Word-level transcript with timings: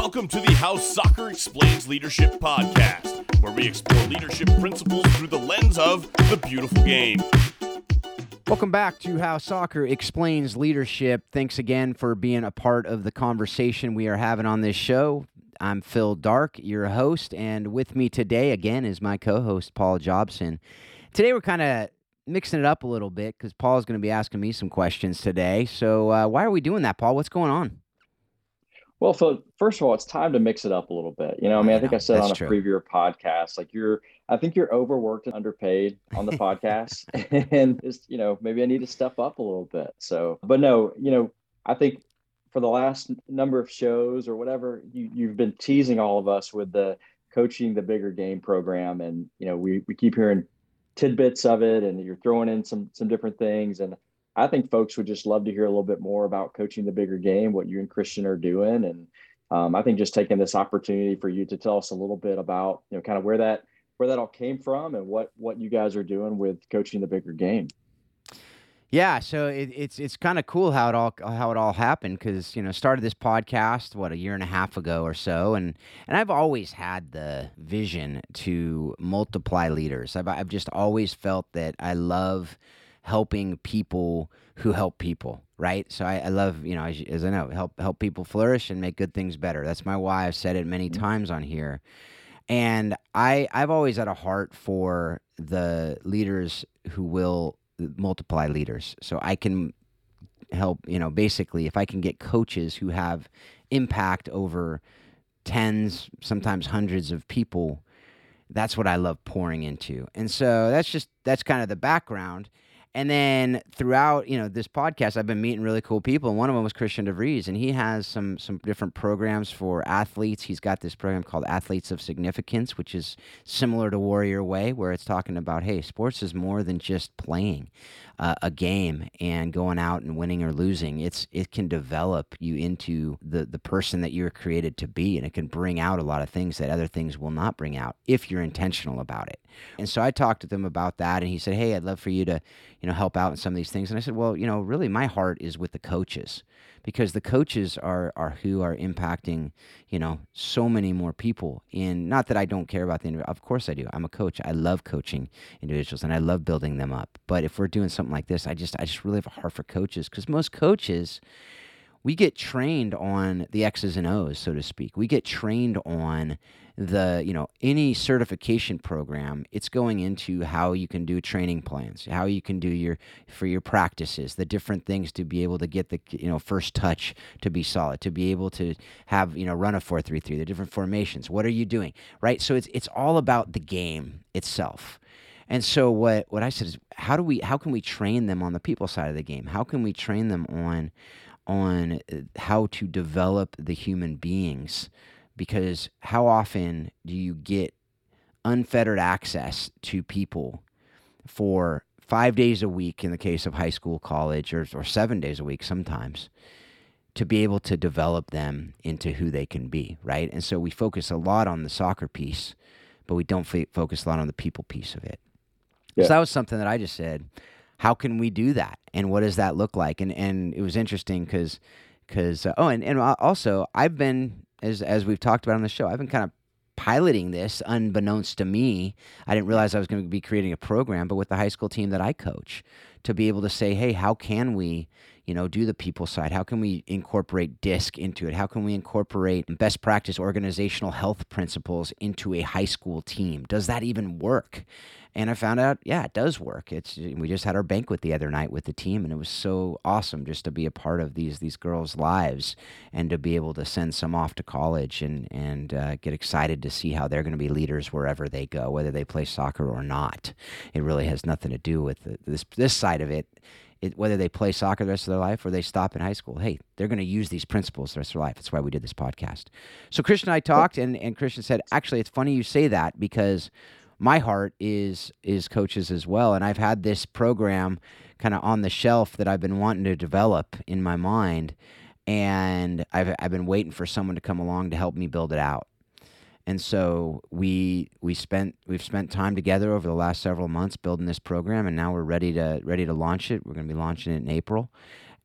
Welcome 0.00 0.28
to 0.28 0.40
the 0.40 0.52
How 0.52 0.78
Soccer 0.78 1.28
Explains 1.28 1.86
Leadership 1.86 2.40
podcast, 2.40 3.38
where 3.42 3.52
we 3.52 3.68
explore 3.68 4.02
leadership 4.06 4.48
principles 4.58 5.04
through 5.14 5.26
the 5.26 5.38
lens 5.38 5.76
of 5.76 6.10
the 6.30 6.38
beautiful 6.38 6.82
game. 6.84 7.18
Welcome 8.48 8.70
back 8.70 8.98
to 9.00 9.18
How 9.18 9.36
Soccer 9.36 9.84
Explains 9.84 10.56
Leadership. 10.56 11.26
Thanks 11.32 11.58
again 11.58 11.92
for 11.92 12.14
being 12.14 12.44
a 12.44 12.50
part 12.50 12.86
of 12.86 13.04
the 13.04 13.12
conversation 13.12 13.92
we 13.94 14.08
are 14.08 14.16
having 14.16 14.46
on 14.46 14.62
this 14.62 14.74
show. 14.74 15.26
I'm 15.60 15.82
Phil 15.82 16.14
Darke, 16.14 16.58
your 16.58 16.86
host, 16.86 17.34
and 17.34 17.66
with 17.66 17.94
me 17.94 18.08
today 18.08 18.52
again 18.52 18.86
is 18.86 19.02
my 19.02 19.18
co 19.18 19.42
host, 19.42 19.74
Paul 19.74 19.98
Jobson. 19.98 20.60
Today 21.12 21.34
we're 21.34 21.42
kind 21.42 21.60
of 21.60 21.90
mixing 22.26 22.58
it 22.58 22.64
up 22.64 22.84
a 22.84 22.88
little 22.88 23.10
bit 23.10 23.36
because 23.36 23.52
Paul's 23.52 23.84
going 23.84 24.00
to 24.00 24.02
be 24.02 24.10
asking 24.10 24.40
me 24.40 24.52
some 24.52 24.70
questions 24.70 25.20
today. 25.20 25.66
So, 25.66 26.10
uh, 26.10 26.26
why 26.26 26.42
are 26.42 26.50
we 26.50 26.62
doing 26.62 26.84
that, 26.84 26.96
Paul? 26.96 27.16
What's 27.16 27.28
going 27.28 27.50
on? 27.50 27.80
Well, 29.00 29.14
Phil, 29.14 29.42
first 29.56 29.80
of 29.80 29.86
all, 29.86 29.94
it's 29.94 30.04
time 30.04 30.34
to 30.34 30.38
mix 30.38 30.66
it 30.66 30.72
up 30.72 30.90
a 30.90 30.94
little 30.94 31.12
bit. 31.12 31.38
You 31.42 31.48
know, 31.48 31.58
I 31.58 31.62
mean, 31.62 31.72
I, 31.72 31.76
I 31.76 31.80
think 31.80 31.94
I 31.94 31.98
said 31.98 32.20
on 32.20 32.30
a 32.30 32.34
true. 32.34 32.46
previous 32.46 32.82
podcast, 32.82 33.56
like 33.56 33.72
you're, 33.72 34.02
I 34.28 34.36
think 34.36 34.54
you're 34.54 34.72
overworked 34.72 35.26
and 35.26 35.34
underpaid 35.34 35.98
on 36.14 36.26
the 36.26 36.32
podcast, 36.32 37.06
and 37.50 37.80
just 37.82 38.10
you 38.10 38.18
know, 38.18 38.38
maybe 38.42 38.62
I 38.62 38.66
need 38.66 38.82
to 38.82 38.86
step 38.86 39.18
up 39.18 39.38
a 39.38 39.42
little 39.42 39.64
bit. 39.72 39.94
So, 39.98 40.38
but 40.42 40.60
no, 40.60 40.92
you 41.00 41.10
know, 41.10 41.32
I 41.64 41.74
think 41.74 42.02
for 42.50 42.60
the 42.60 42.68
last 42.68 43.10
number 43.26 43.58
of 43.58 43.70
shows 43.70 44.28
or 44.28 44.36
whatever, 44.36 44.82
you 44.92 45.10
you've 45.14 45.36
been 45.36 45.54
teasing 45.58 45.98
all 45.98 46.18
of 46.18 46.28
us 46.28 46.52
with 46.52 46.70
the 46.70 46.98
coaching 47.34 47.72
the 47.72 47.82
bigger 47.82 48.10
game 48.10 48.40
program, 48.40 49.00
and 49.00 49.30
you 49.38 49.46
know, 49.46 49.56
we 49.56 49.82
we 49.88 49.94
keep 49.94 50.14
hearing 50.14 50.44
tidbits 50.94 51.46
of 51.46 51.62
it, 51.62 51.84
and 51.84 52.04
you're 52.04 52.16
throwing 52.16 52.50
in 52.50 52.64
some 52.64 52.90
some 52.92 53.08
different 53.08 53.38
things, 53.38 53.80
and 53.80 53.96
I 54.36 54.46
think 54.46 54.70
folks 54.70 54.96
would 54.96 55.06
just 55.06 55.26
love 55.26 55.44
to 55.44 55.50
hear 55.50 55.64
a 55.64 55.68
little 55.68 55.82
bit 55.82 56.00
more 56.00 56.24
about 56.24 56.54
coaching 56.54 56.84
the 56.84 56.92
bigger 56.92 57.18
game, 57.18 57.52
what 57.52 57.68
you 57.68 57.80
and 57.80 57.90
Christian 57.90 58.26
are 58.26 58.36
doing, 58.36 58.84
and 58.84 59.06
um, 59.50 59.74
I 59.74 59.82
think 59.82 59.98
just 59.98 60.14
taking 60.14 60.38
this 60.38 60.54
opportunity 60.54 61.16
for 61.16 61.28
you 61.28 61.44
to 61.46 61.56
tell 61.56 61.78
us 61.78 61.90
a 61.90 61.94
little 61.94 62.16
bit 62.16 62.38
about 62.38 62.82
you 62.90 62.96
know 62.96 63.02
kind 63.02 63.18
of 63.18 63.24
where 63.24 63.38
that 63.38 63.64
where 63.96 64.08
that 64.08 64.18
all 64.18 64.26
came 64.26 64.58
from 64.58 64.94
and 64.94 65.06
what 65.06 65.32
what 65.36 65.58
you 65.58 65.68
guys 65.68 65.96
are 65.96 66.04
doing 66.04 66.38
with 66.38 66.58
coaching 66.70 67.00
the 67.00 67.06
bigger 67.06 67.32
game. 67.32 67.68
Yeah, 68.92 69.20
so 69.20 69.46
it, 69.46 69.70
it's 69.74 70.00
it's 70.00 70.16
kind 70.16 70.38
of 70.38 70.46
cool 70.46 70.72
how 70.72 70.88
it 70.88 70.94
all 70.96 71.14
how 71.24 71.52
it 71.52 71.56
all 71.56 71.72
happened 71.72 72.18
because 72.18 72.56
you 72.56 72.62
know 72.62 72.72
started 72.72 73.02
this 73.02 73.14
podcast 73.14 73.94
what 73.94 74.10
a 74.10 74.16
year 74.16 74.34
and 74.34 74.42
a 74.42 74.46
half 74.46 74.76
ago 74.76 75.04
or 75.04 75.14
so, 75.14 75.54
and 75.54 75.76
and 76.08 76.16
I've 76.16 76.30
always 76.30 76.72
had 76.72 77.12
the 77.12 77.50
vision 77.56 78.20
to 78.34 78.96
multiply 78.98 79.68
leaders. 79.68 80.16
I've 80.16 80.26
I've 80.26 80.48
just 80.48 80.68
always 80.70 81.14
felt 81.14 81.46
that 81.52 81.76
I 81.78 81.94
love 81.94 82.58
helping 83.02 83.56
people 83.58 84.30
who 84.56 84.72
help 84.72 84.98
people, 84.98 85.42
right? 85.58 85.90
So 85.90 86.04
I, 86.04 86.18
I 86.18 86.28
love 86.28 86.64
you 86.64 86.74
know 86.74 86.84
as, 86.84 87.02
as, 87.08 87.24
I 87.24 87.30
know 87.30 87.48
help 87.48 87.78
help 87.80 87.98
people 87.98 88.24
flourish 88.24 88.70
and 88.70 88.80
make 88.80 88.96
good 88.96 89.14
things 89.14 89.36
better. 89.36 89.64
That's 89.64 89.86
my 89.86 89.96
why. 89.96 90.26
I've 90.26 90.34
said 90.34 90.56
it 90.56 90.66
many 90.66 90.90
mm-hmm. 90.90 91.00
times 91.00 91.30
on 91.30 91.42
here, 91.42 91.80
and 92.48 92.94
I 93.14 93.48
I've 93.52 93.70
always 93.70 93.96
had 93.96 94.08
a 94.08 94.14
heart 94.14 94.54
for 94.54 95.20
the 95.36 95.98
leaders 96.04 96.64
who 96.90 97.04
will 97.04 97.56
multiply 97.96 98.46
leaders. 98.46 98.96
So 99.02 99.18
I 99.22 99.36
can 99.36 99.72
help, 100.52 100.80
you 100.86 100.98
know, 100.98 101.10
basically 101.10 101.66
if 101.66 101.76
I 101.76 101.84
can 101.84 102.00
get 102.00 102.18
coaches 102.18 102.76
who 102.76 102.88
have 102.88 103.28
impact 103.70 104.28
over 104.28 104.80
tens, 105.44 106.10
sometimes 106.20 106.66
hundreds 106.66 107.12
of 107.12 107.26
people, 107.28 107.82
that's 108.50 108.76
what 108.76 108.86
I 108.86 108.96
love 108.96 109.24
pouring 109.24 109.62
into. 109.62 110.06
And 110.14 110.30
so 110.30 110.70
that's 110.70 110.90
just 110.90 111.08
that's 111.24 111.42
kind 111.42 111.62
of 111.62 111.68
the 111.68 111.76
background. 111.76 112.48
And 112.92 113.08
then 113.08 113.62
throughout, 113.72 114.26
you 114.26 114.36
know, 114.36 114.48
this 114.48 114.66
podcast, 114.66 115.16
I've 115.16 115.26
been 115.26 115.40
meeting 115.40 115.62
really 115.62 115.80
cool 115.80 116.00
people, 116.00 116.28
and 116.28 116.36
one 116.36 116.50
of 116.50 116.56
them 116.56 116.64
was 116.64 116.72
Christian 116.72 117.06
DeVries, 117.06 117.46
and 117.46 117.56
he 117.56 117.70
has 117.70 118.04
some 118.04 118.36
some 118.36 118.58
different 118.64 118.94
programs 118.94 119.50
for 119.50 119.86
athletes. 119.86 120.42
He's 120.42 120.58
got 120.58 120.80
this 120.80 120.96
program 120.96 121.22
called 121.22 121.44
Athletes 121.46 121.92
of 121.92 122.00
Significance, 122.02 122.76
which 122.76 122.92
is 122.94 123.16
similar 123.44 123.90
to 123.90 123.98
Warrior 123.98 124.42
Way, 124.42 124.72
where 124.72 124.90
it's 124.90 125.04
talking 125.04 125.36
about, 125.36 125.62
hey, 125.62 125.82
sports 125.82 126.20
is 126.20 126.34
more 126.34 126.64
than 126.64 126.80
just 126.80 127.16
playing 127.16 127.70
uh, 128.18 128.34
a 128.42 128.50
game 128.50 129.08
and 129.20 129.52
going 129.52 129.78
out 129.78 130.02
and 130.02 130.16
winning 130.16 130.42
or 130.42 130.52
losing. 130.52 130.98
It's 130.98 131.28
it 131.30 131.52
can 131.52 131.68
develop 131.68 132.34
you 132.40 132.56
into 132.56 133.18
the 133.22 133.46
the 133.46 133.60
person 133.60 134.00
that 134.00 134.12
you're 134.12 134.30
created 134.30 134.76
to 134.78 134.88
be, 134.88 135.16
and 135.16 135.24
it 135.24 135.32
can 135.32 135.46
bring 135.46 135.78
out 135.78 136.00
a 136.00 136.04
lot 136.04 136.22
of 136.22 136.28
things 136.28 136.58
that 136.58 136.70
other 136.70 136.88
things 136.88 137.16
will 137.16 137.30
not 137.30 137.56
bring 137.56 137.76
out 137.76 137.94
if 138.08 138.32
you're 138.32 138.42
intentional 138.42 138.98
about 138.98 139.28
it. 139.28 139.38
And 139.78 139.88
so 139.88 140.02
I 140.02 140.10
talked 140.10 140.40
to 140.42 140.46
them 140.46 140.64
about 140.64 140.98
that, 140.98 141.22
and 141.22 141.30
he 141.30 141.38
said, 141.38 141.54
hey, 141.54 141.74
I'd 141.74 141.84
love 141.84 142.00
for 142.00 142.10
you 142.10 142.24
to 142.24 142.40
you 142.80 142.86
know, 142.88 142.94
help 142.94 143.16
out 143.16 143.30
in 143.30 143.36
some 143.36 143.52
of 143.52 143.56
these 143.56 143.70
things. 143.70 143.90
And 143.90 143.98
I 143.98 144.00
said, 144.00 144.16
well, 144.16 144.36
you 144.36 144.46
know, 144.46 144.60
really 144.60 144.88
my 144.88 145.06
heart 145.06 145.38
is 145.40 145.58
with 145.58 145.72
the 145.72 145.78
coaches 145.78 146.42
because 146.82 147.12
the 147.12 147.20
coaches 147.20 147.76
are 147.76 148.12
are 148.16 148.38
who 148.42 148.62
are 148.62 148.74
impacting, 148.74 149.52
you 149.88 149.98
know, 149.98 150.20
so 150.32 150.68
many 150.68 150.92
more 150.92 151.12
people. 151.12 151.62
And 151.72 152.08
not 152.08 152.26
that 152.28 152.36
I 152.36 152.46
don't 152.46 152.68
care 152.68 152.84
about 152.84 153.02
the 153.02 153.08
individual. 153.08 153.30
Of 153.30 153.42
course 153.42 153.68
I 153.68 153.74
do. 153.74 153.86
I'm 153.92 154.04
a 154.04 154.08
coach. 154.08 154.40
I 154.44 154.52
love 154.52 154.84
coaching 154.84 155.28
individuals 155.60 156.02
and 156.02 156.12
I 156.12 156.18
love 156.18 156.44
building 156.44 156.78
them 156.78 156.92
up. 156.92 157.18
But 157.26 157.44
if 157.44 157.58
we're 157.58 157.68
doing 157.68 157.90
something 157.90 158.12
like 158.12 158.28
this, 158.28 158.46
I 158.46 158.54
just 158.54 158.76
I 158.78 158.86
just 158.86 159.04
really 159.04 159.18
have 159.18 159.26
a 159.26 159.40
heart 159.40 159.52
for 159.52 159.62
coaches 159.62 160.08
because 160.08 160.28
most 160.28 160.52
coaches 160.52 161.20
we 162.02 162.14
get 162.14 162.34
trained 162.34 162.94
on 162.94 163.46
the 163.50 163.64
X's 163.64 163.96
and 163.96 164.06
O's, 164.06 164.38
so 164.38 164.54
to 164.54 164.62
speak. 164.62 164.96
We 164.96 165.06
get 165.06 165.24
trained 165.24 165.78
on 165.84 166.38
the, 166.80 167.22
you 167.26 167.34
know, 167.34 167.46
any 167.60 167.92
certification 167.92 168.78
program, 168.78 169.44
it's 169.52 169.68
going 169.68 170.00
into 170.00 170.42
how 170.44 170.72
you 170.72 170.88
can 170.88 171.04
do 171.04 171.20
training 171.20 171.60
plans, 171.60 172.06
how 172.10 172.24
you 172.24 172.40
can 172.40 172.58
do 172.58 172.68
your 172.68 172.96
for 173.28 173.46
your 173.46 173.60
practices, 173.60 174.36
the 174.36 174.46
different 174.46 174.86
things 174.86 175.12
to 175.12 175.24
be 175.24 175.42
able 175.42 175.58
to 175.58 175.66
get 175.66 175.90
the, 175.90 176.00
you 176.10 176.26
know, 176.26 176.38
first 176.38 176.74
touch 176.74 177.14
to 177.42 177.50
be 177.50 177.62
solid, 177.62 178.00
to 178.00 178.10
be 178.10 178.30
able 178.30 178.48
to 178.50 178.74
have, 179.06 179.36
you 179.36 179.44
know, 179.44 179.52
run 179.52 179.74
a 179.74 179.80
433, 179.80 180.38
the 180.38 180.44
different 180.46 180.72
formations. 180.72 181.28
What 181.28 181.44
are 181.44 181.50
you 181.50 181.66
doing? 181.66 181.92
Right? 182.22 182.40
So 182.40 182.54
it's 182.54 182.68
it's 182.72 182.88
all 182.96 183.18
about 183.18 183.52
the 183.52 183.60
game 183.60 184.24
itself. 184.32 184.98
And 185.50 185.62
so 185.62 185.90
what 185.90 186.26
what 186.30 186.42
I 186.42 186.48
said 186.48 186.68
is 186.68 186.78
how 186.94 187.18
do 187.18 187.22
we 187.22 187.40
how 187.40 187.58
can 187.58 187.72
we 187.72 187.82
train 187.82 188.26
them 188.26 188.42
on 188.42 188.54
the 188.54 188.60
people 188.60 188.88
side 188.88 189.10
of 189.10 189.16
the 189.16 189.22
game? 189.22 189.46
How 189.46 189.64
can 189.64 189.82
we 189.82 189.92
train 189.92 190.28
them 190.28 190.46
on 190.48 190.92
on 191.50 192.00
uh, 192.12 192.16
how 192.36 192.68
to 192.70 192.86
develop 192.86 193.56
the 193.58 193.74
human 193.74 194.14
beings 194.14 194.88
because 195.36 195.90
how 196.00 196.26
often 196.26 196.92
do 197.04 197.12
you 197.12 197.34
get 197.34 197.74
unfettered 198.44 199.00
access 199.00 199.70
to 199.82 200.02
people 200.02 200.62
for 201.26 201.84
five 202.00 202.36
days 202.36 202.62
a 202.62 202.68
week 202.68 203.02
in 203.02 203.10
the 203.10 203.18
case 203.18 203.46
of 203.46 203.54
high 203.54 203.70
school, 203.70 203.98
college, 203.98 204.54
or, 204.54 204.64
or 204.72 204.84
seven 204.84 205.18
days 205.18 205.40
a 205.40 205.44
week 205.44 205.64
sometimes 205.64 206.30
to 207.14 207.26
be 207.26 207.42
able 207.42 207.58
to 207.58 207.76
develop 207.76 208.30
them 208.30 208.74
into 208.84 209.12
who 209.12 209.30
they 209.30 209.44
can 209.44 209.66
be, 209.66 209.98
right? 210.04 210.32
And 210.32 210.44
so 210.44 210.60
we 210.60 210.70
focus 210.70 211.10
a 211.10 211.16
lot 211.16 211.48
on 211.48 211.64
the 211.64 211.68
soccer 211.68 212.06
piece, 212.06 212.54
but 213.08 213.16
we 213.16 213.24
don't 213.24 213.52
f- 213.52 213.68
focus 213.72 214.04
a 214.04 214.08
lot 214.08 214.20
on 214.20 214.28
the 214.28 214.32
people 214.32 214.64
piece 214.68 214.94
of 214.94 215.02
it. 215.02 215.18
Yeah. 215.96 216.04
So 216.04 216.08
that 216.10 216.18
was 216.20 216.30
something 216.30 216.58
that 216.58 216.68
I 216.68 216.78
just 216.78 216.94
said 216.94 217.24
how 217.80 217.94
can 217.94 218.18
we 218.18 218.28
do 218.28 218.52
that? 218.52 218.78
And 218.92 219.10
what 219.10 219.20
does 219.20 219.36
that 219.36 219.56
look 219.56 219.74
like? 219.74 220.00
And 220.00 220.12
and 220.12 220.52
it 220.52 220.60
was 220.60 220.76
interesting 220.76 221.24
because 221.24 221.58
because 222.10 222.44
uh, 222.44 222.52
oh 222.58 222.68
and, 222.68 222.84
and 222.84 222.98
also 222.98 223.66
i've 223.74 223.96
been 223.96 224.44
as 224.62 224.82
as 224.82 225.04
we've 225.04 225.20
talked 225.20 225.46
about 225.46 225.54
on 225.54 225.62
the 225.62 225.68
show 225.68 225.86
i've 225.86 225.98
been 225.98 226.08
kind 226.08 226.24
of 226.24 226.30
piloting 226.76 227.30
this 227.30 227.62
unbeknownst 227.66 228.38
to 228.38 228.44
me. 228.46 228.94
I 229.26 229.34
didn't 229.34 229.48
realize 229.48 229.74
i 229.74 229.78
was 229.78 229.86
going 229.86 230.02
to 230.02 230.08
be 230.08 230.20
creating 230.20 230.52
a 230.52 230.56
program 230.56 231.08
but 231.08 231.16
with 231.16 231.28
the 231.28 231.36
high 231.36 231.48
school 231.48 231.68
team 231.68 231.90
that 231.90 232.00
i 232.00 232.12
coach 232.12 232.62
to 233.04 233.14
be 233.14 233.28
able 233.28 233.42
to 233.42 233.48
say 233.48 233.74
hey 233.74 233.92
how 233.92 234.14
can 234.14 234.54
we 234.54 234.88
you 235.30 235.34
know 235.34 235.46
do 235.46 235.64
the 235.64 235.72
people 235.72 236.06
side 236.06 236.32
how 236.32 236.42
can 236.42 236.58
we 236.58 236.82
incorporate 236.88 237.60
DISC 237.60 237.96
into 237.96 238.26
it 238.26 238.34
how 238.34 238.48
can 238.48 238.64
we 238.64 238.74
incorporate 238.74 239.44
best 239.58 239.80
practice 239.80 240.18
organizational 240.18 240.90
health 240.90 241.28
principles 241.28 241.92
into 242.00 242.34
a 242.34 242.40
high 242.40 242.64
school 242.64 243.00
team 243.00 243.44
does 243.44 243.68
that 243.68 243.84
even 243.84 244.18
work 244.18 244.64
and 245.14 245.28
I 245.28 245.34
found 245.34 245.58
out, 245.58 245.78
yeah, 245.84 246.04
it 246.04 246.12
does 246.12 246.38
work. 246.38 246.72
It's 246.72 246.96
we 246.96 247.26
just 247.26 247.42
had 247.44 247.56
our 247.56 247.64
banquet 247.64 248.00
the 248.00 248.14
other 248.14 248.30
night 248.30 248.52
with 248.52 248.64
the 248.64 248.72
team, 248.72 249.02
and 249.02 249.12
it 249.12 249.16
was 249.16 249.28
so 249.28 249.80
awesome 249.84 250.24
just 250.24 250.44
to 250.44 250.52
be 250.52 250.66
a 250.66 250.70
part 250.70 251.00
of 251.00 251.14
these 251.14 251.40
these 251.40 251.56
girls' 251.56 251.96
lives 251.96 252.54
and 252.92 253.10
to 253.10 253.18
be 253.18 253.34
able 253.34 253.52
to 253.54 253.64
send 253.64 253.94
some 253.94 254.14
off 254.14 254.36
to 254.36 254.44
college 254.44 255.02
and 255.02 255.26
and 255.32 255.74
uh, 255.74 255.96
get 255.96 256.14
excited 256.14 256.62
to 256.62 256.70
see 256.70 256.92
how 256.92 257.08
they're 257.08 257.24
going 257.24 257.32
to 257.32 257.38
be 257.38 257.48
leaders 257.48 257.92
wherever 257.92 258.28
they 258.28 258.46
go, 258.46 258.70
whether 258.70 258.92
they 258.92 259.04
play 259.04 259.24
soccer 259.24 259.68
or 259.68 259.82
not. 259.82 260.32
It 260.72 260.82
really 260.82 261.06
has 261.06 261.26
nothing 261.26 261.50
to 261.50 261.58
do 261.58 261.82
with 261.82 261.98
this 262.24 262.44
this 262.54 262.74
side 262.74 263.00
of 263.00 263.10
it. 263.10 263.26
It, 263.82 263.96
whether 263.96 264.16
they 264.16 264.28
play 264.28 264.52
soccer 264.52 264.84
the 264.84 264.90
rest 264.90 265.08
of 265.08 265.12
their 265.12 265.20
life 265.20 265.44
or 265.44 265.50
they 265.50 265.62
stop 265.62 265.96
in 265.96 266.02
high 266.02 266.12
school, 266.12 266.38
hey, 266.38 266.58
they're 266.76 266.88
going 266.88 266.98
to 266.98 267.04
use 267.04 267.30
these 267.30 267.46
principles 267.46 267.94
the 267.94 268.00
rest 268.00 268.10
of 268.10 268.14
their 268.14 268.22
life. 268.22 268.34
That's 268.34 268.52
why 268.52 268.60
we 268.60 268.70
did 268.70 268.82
this 268.82 268.92
podcast. 268.92 269.46
So 269.88 270.02
Christian 270.02 270.28
and 270.28 270.34
I 270.34 270.40
talked, 270.40 270.76
and, 270.76 270.96
and 270.96 271.16
Christian 271.16 271.42
said, 271.42 271.62
actually, 271.72 272.00
it's 272.00 272.10
funny 272.10 272.34
you 272.34 272.42
say 272.42 272.68
that 272.68 273.00
because 273.00 273.50
my 273.98 274.18
heart 274.18 274.54
is 274.58 275.12
is 275.22 275.46
coaches 275.46 275.90
as 275.90 276.06
well 276.06 276.32
and 276.32 276.42
i've 276.42 276.56
had 276.56 276.82
this 276.82 277.04
program 277.04 277.78
kind 278.18 278.32
of 278.32 278.42
on 278.42 278.62
the 278.62 278.70
shelf 278.70 279.14
that 279.18 279.28
i've 279.28 279.40
been 279.40 279.58
wanting 279.58 279.84
to 279.84 279.94
develop 279.94 280.56
in 280.66 280.82
my 280.82 280.96
mind 280.96 281.54
and 282.06 282.84
I've, 282.92 283.14
I've 283.20 283.30
been 283.30 283.46
waiting 283.46 283.70
for 283.70 283.86
someone 283.86 284.16
to 284.16 284.20
come 284.20 284.40
along 284.40 284.70
to 284.70 284.76
help 284.76 284.96
me 284.96 285.06
build 285.06 285.32
it 285.32 285.38
out 285.38 285.68
and 286.50 286.60
so 286.60 287.20
we 287.30 287.88
we 288.00 288.12
spent 288.14 288.56
we've 288.66 288.82
spent 288.82 289.10
time 289.10 289.34
together 289.34 289.72
over 289.72 289.88
the 289.88 289.94
last 289.94 290.20
several 290.20 290.48
months 290.48 290.76
building 290.76 291.06
this 291.06 291.18
program 291.18 291.66
and 291.66 291.76
now 291.76 291.92
we're 291.92 292.02
ready 292.02 292.32
to 292.32 292.60
ready 292.64 292.84
to 292.84 292.92
launch 292.92 293.30
it 293.30 293.46
we're 293.46 293.54
going 293.54 293.66
to 293.66 293.72
be 293.72 293.78
launching 293.78 294.12
it 294.12 294.16
in 294.16 294.28
april 294.28 294.70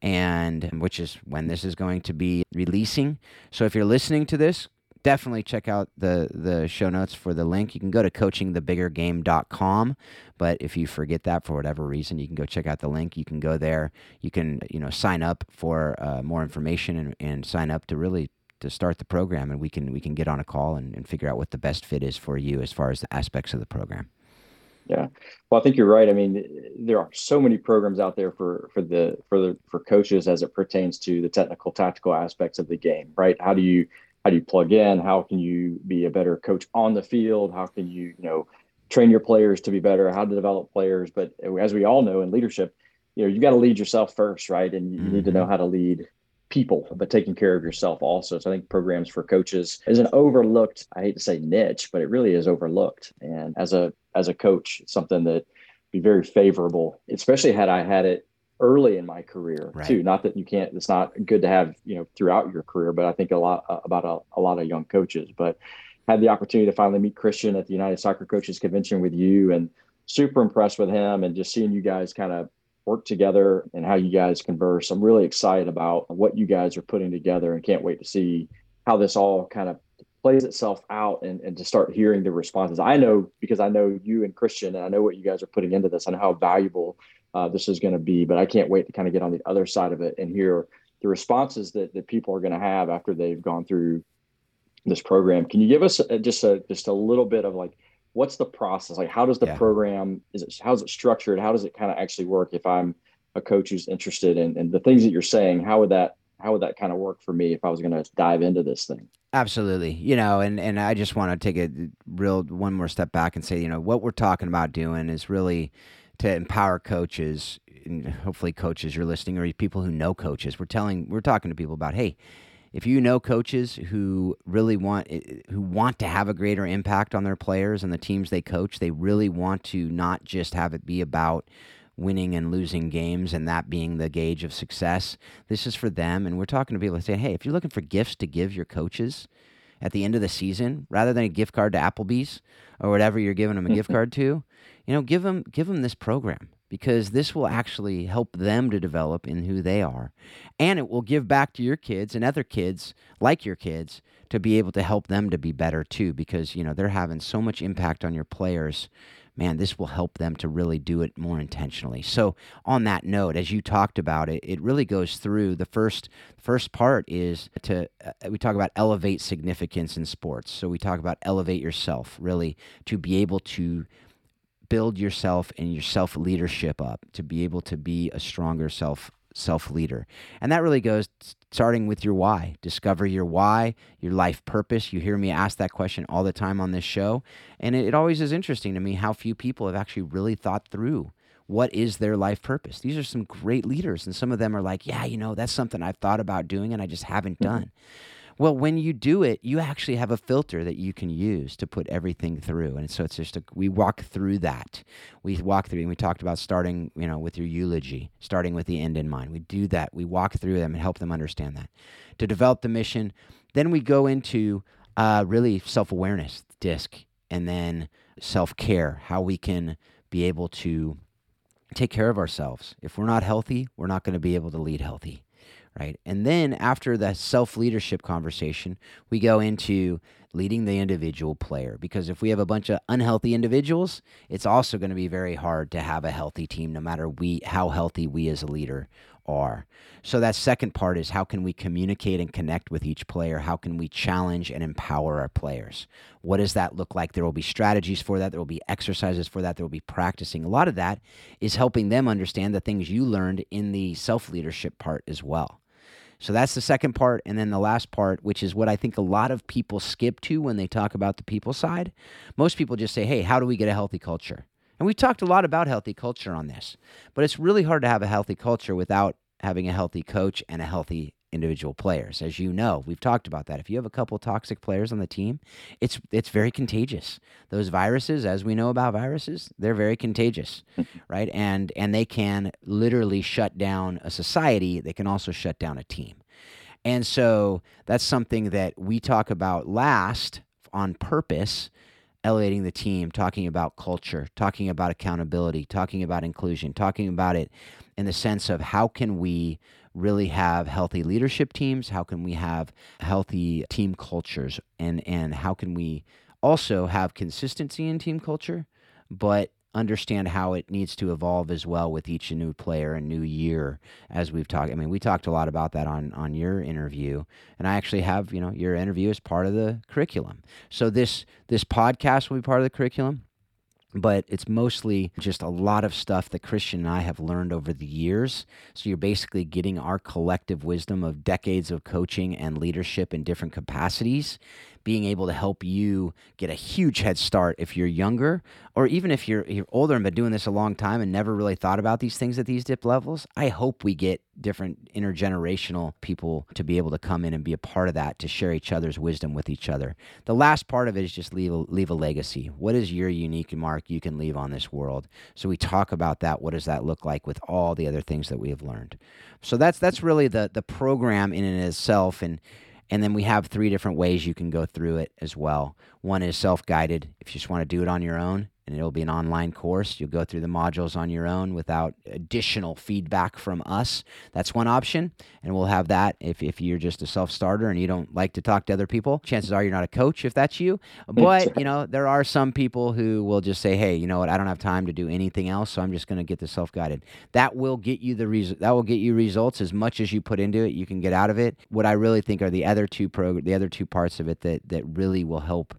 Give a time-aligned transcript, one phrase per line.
[0.01, 3.17] and which is when this is going to be releasing.
[3.51, 4.67] So if you're listening to this,
[5.03, 7.73] definitely check out the the show notes for the link.
[7.73, 9.97] You can go to coachingthebiggergame.com,
[10.37, 13.17] but if you forget that for whatever reason, you can go check out the link.
[13.17, 13.91] You can go there.
[14.21, 17.97] You can you know sign up for uh, more information and, and sign up to
[17.97, 18.29] really
[18.65, 21.07] to start the program, and we can we can get on a call and, and
[21.07, 23.59] figure out what the best fit is for you as far as the aspects of
[23.59, 24.09] the program.
[24.87, 25.07] Yeah,
[25.49, 26.09] well, I think you're right.
[26.09, 26.43] I mean,
[26.77, 30.43] there are so many programs out there for for the for the for coaches as
[30.43, 33.11] it pertains to the technical, tactical aspects of the game.
[33.15, 33.35] Right?
[33.39, 33.87] How do you
[34.23, 34.99] how do you plug in?
[34.99, 37.53] How can you be a better coach on the field?
[37.53, 38.47] How can you you know
[38.89, 40.11] train your players to be better?
[40.11, 41.09] How to develop players?
[41.09, 42.75] But as we all know in leadership,
[43.15, 44.71] you know you got to lead yourself first, right?
[44.71, 45.15] And you mm-hmm.
[45.15, 45.51] need to know mm-hmm.
[45.51, 46.07] how to lead
[46.55, 48.39] people, but taking care of yourself also.
[48.39, 52.01] So I think programs for coaches is an overlooked, I hate to say niche, but
[52.01, 53.11] it really is overlooked.
[53.19, 55.45] And as a as a coach, something that
[55.91, 58.25] be very favorable, especially had I had it
[58.61, 59.85] early in my career right.
[59.85, 60.01] too.
[60.01, 63.03] Not that you can't, it's not good to have, you know, throughout your career, but
[63.03, 65.57] I think a lot uh, about a, a lot of young coaches, but
[66.07, 69.51] had the opportunity to finally meet Christian at the United Soccer Coaches Convention with you
[69.51, 69.69] and
[70.05, 72.49] super impressed with him and just seeing you guys kind of
[72.85, 74.91] work together and how you guys converse.
[74.91, 78.47] I'm really excited about what you guys are putting together and can't wait to see
[78.85, 79.79] how this all kind of
[80.21, 82.79] plays itself out and, and to start hearing the responses.
[82.79, 85.47] I know because I know you and Christian, and I know what you guys are
[85.47, 86.97] putting into this and how valuable
[87.33, 88.25] uh, this is going to be.
[88.25, 90.31] But I can't wait to kind of get on the other side of it and
[90.31, 90.67] hear
[91.01, 94.03] the responses that, that people are going to have after they've gone through
[94.85, 95.45] this program.
[95.45, 97.77] Can you give us a, just a just a little bit of like
[98.15, 98.97] what's the process?
[98.97, 99.57] Like how does the yeah.
[99.57, 101.37] program is it how's it structured?
[101.37, 102.95] How does it kind of actually work if I'm
[103.35, 106.53] a coach who's interested in and the things that you're saying, how would that how
[106.53, 108.85] would that kind of work for me if I was going to dive into this
[108.85, 109.07] thing?
[109.33, 109.91] Absolutely.
[109.91, 111.69] You know, and, and I just want to take a
[112.07, 115.29] real one more step back and say, you know, what we're talking about doing is
[115.29, 115.71] really
[116.19, 120.57] to empower coaches and hopefully coaches you're listening or people who know coaches.
[120.57, 122.15] We're telling we're talking to people about, hey,
[122.75, 127.15] if you know coaches who really want eh, who want to have a greater impact
[127.15, 130.73] on their players and the teams they coach, they really want to not just have
[130.73, 131.49] it be about
[131.95, 135.17] winning and losing games and that being the gauge of success.
[135.47, 136.27] This is for them.
[136.27, 138.53] And we're talking to people that say, hey, if you're looking for gifts to give
[138.53, 139.29] your coaches
[139.81, 142.41] at the end of the season, rather than a gift card to Applebee's
[142.81, 144.43] or whatever you're giving them a gift card to,
[144.85, 148.81] you know, give them give them this program because this will actually help them to
[148.81, 150.11] develop in who they are.
[150.59, 154.41] And it will give back to your kids and other kids like your kids to
[154.41, 157.41] be able to help them to be better too because, you know, they're having so
[157.41, 158.89] much impact on your players
[159.37, 162.01] man, this will help them to really do it more intentionally.
[162.01, 166.07] So, on that note, as you talked about it, it really goes through the first
[166.41, 170.51] first part is to uh, we talk about elevate significance in sports.
[170.51, 172.55] So we talk about elevate yourself, really
[172.85, 173.85] to be able to
[174.75, 179.09] build yourself and your self leadership up, to be able to be a stronger self
[179.33, 180.05] self leader.
[180.41, 181.07] And that really goes
[181.49, 182.55] starting with your why.
[182.61, 184.91] Discover your why, your life purpose.
[184.91, 187.23] You hear me ask that question all the time on this show.
[187.57, 190.67] And it, it, always is interesting to me how few people have actually really thought
[190.67, 191.13] through
[191.47, 192.81] what is their life purpose.
[192.81, 194.05] These are some great leaders.
[194.05, 196.73] And some of them are like, yeah, you know, that's something I've thought about doing
[196.73, 197.53] and I just haven't mm-hmm.
[198.37, 201.65] Well, when you do it, you actually have a filter that you can use to
[201.65, 202.75] put everything through.
[202.75, 204.83] And so it's just a, we walk through that.
[205.23, 208.67] We walk through and we talked about starting, you know, with your eulogy, starting with
[208.67, 209.31] the end in mind.
[209.31, 209.93] We do that.
[209.93, 211.69] We walk through them and help them understand that.
[212.17, 213.13] To develop the mission,
[213.53, 214.63] then we go into
[214.97, 217.87] uh, really self-awareness, DISC, and then
[218.19, 219.77] self-care, how we can
[220.09, 220.97] be able to
[221.73, 222.75] take care of ourselves.
[222.81, 225.24] If we're not healthy, we're not going to be able to lead healthy
[225.79, 225.99] right?
[226.05, 228.77] And then after the self leadership conversation,
[229.09, 229.99] we go into
[230.33, 234.77] leading the individual player because if we have a bunch of unhealthy individuals, it's also
[234.77, 238.05] going to be very hard to have a healthy team no matter we how healthy
[238.05, 238.89] we as a leader
[239.25, 239.65] are.
[240.03, 243.39] So that second part is how can we communicate and connect with each player?
[243.39, 245.87] How can we challenge and empower our players?
[246.21, 247.13] What does that look like?
[247.13, 249.79] There will be strategies for that, there will be exercises for that, there will be
[249.79, 250.43] practicing.
[250.43, 250.99] A lot of that
[251.41, 255.59] is helping them understand the things you learned in the self-leadership part as well.
[256.19, 257.21] So that's the second part.
[257.25, 260.21] And then the last part, which is what I think a lot of people skip
[260.21, 261.91] to when they talk about the people side.
[262.37, 264.45] Most people just say, hey, how do we get a healthy culture?
[264.79, 266.75] And we've talked a lot about healthy culture on this,
[267.13, 270.61] but it's really hard to have a healthy culture without having a healthy coach and
[270.61, 272.21] a healthy individual players.
[272.21, 273.59] As you know, we've talked about that.
[273.59, 275.39] If you have a couple toxic players on the team,
[275.79, 277.19] it's it's very contagious.
[277.49, 280.63] Those viruses, as we know about viruses, they're very contagious,
[281.07, 281.29] right?
[281.33, 284.81] And and they can literally shut down a society.
[284.81, 286.15] They can also shut down a team.
[286.83, 291.69] And so that's something that we talk about last on purpose
[292.25, 297.51] elevating the team, talking about culture, talking about accountability, talking about inclusion, talking about it
[297.97, 299.59] in the sense of how can we
[299.95, 304.59] really have healthy leadership teams, how can we have healthy team cultures?
[304.77, 306.03] And and how can we
[306.43, 308.67] also have consistency in team culture,
[309.09, 313.21] but understand how it needs to evolve as well with each new player and new
[313.21, 313.77] year
[314.09, 317.23] as we've talked i mean we talked a lot about that on on your interview.
[317.59, 320.43] And i actually have you know your interview as part of the curriculum.
[320.69, 323.23] So this this podcast will be part of the curriculum
[323.95, 327.71] but it's mostly just a lot of stuff that Christian and I have learned over
[327.71, 328.45] the years.
[328.73, 333.53] So you're basically getting our collective wisdom of decades of coaching and leadership in different
[333.53, 334.37] capacities
[334.85, 338.41] being able to help you get a huge head start if you're younger,
[338.75, 341.35] or even if you're, you're older and been doing this a long time and never
[341.35, 343.25] really thought about these things at these dip levels.
[343.35, 347.53] I hope we get different intergenerational people to be able to come in and be
[347.53, 349.95] a part of that to share each other's wisdom with each other.
[350.25, 352.47] The last part of it is just leave a, leave a legacy.
[352.47, 355.07] What is your unique mark you can leave on this world?
[355.33, 356.43] So we talk about that.
[356.43, 358.99] What does that look like with all the other things that we have learned?
[359.41, 362.39] So that's that's really the the program in and itself and
[362.89, 365.75] and then we have three different ways you can go through it as well.
[366.01, 367.09] One is self guided.
[367.19, 369.51] If you just want to do it on your own, and it'll be an online
[369.51, 369.99] course.
[369.99, 374.03] You'll go through the modules on your own without additional feedback from us.
[374.33, 375.11] That's one option,
[375.43, 378.33] and we'll have that if, if you're just a self starter and you don't like
[378.33, 379.21] to talk to other people.
[379.23, 380.79] Chances are you're not a coach if that's you.
[381.07, 384.29] But you know there are some people who will just say, "Hey, you know what?
[384.29, 386.47] I don't have time to do anything else, so I'm just going to get the
[386.47, 387.03] self guided."
[387.33, 390.21] That will get you the res- that will get you results as much as you
[390.21, 390.73] put into it.
[390.73, 391.57] You can get out of it.
[391.69, 394.41] What I really think are the other two pro the other two parts of it
[394.41, 395.75] that that really will help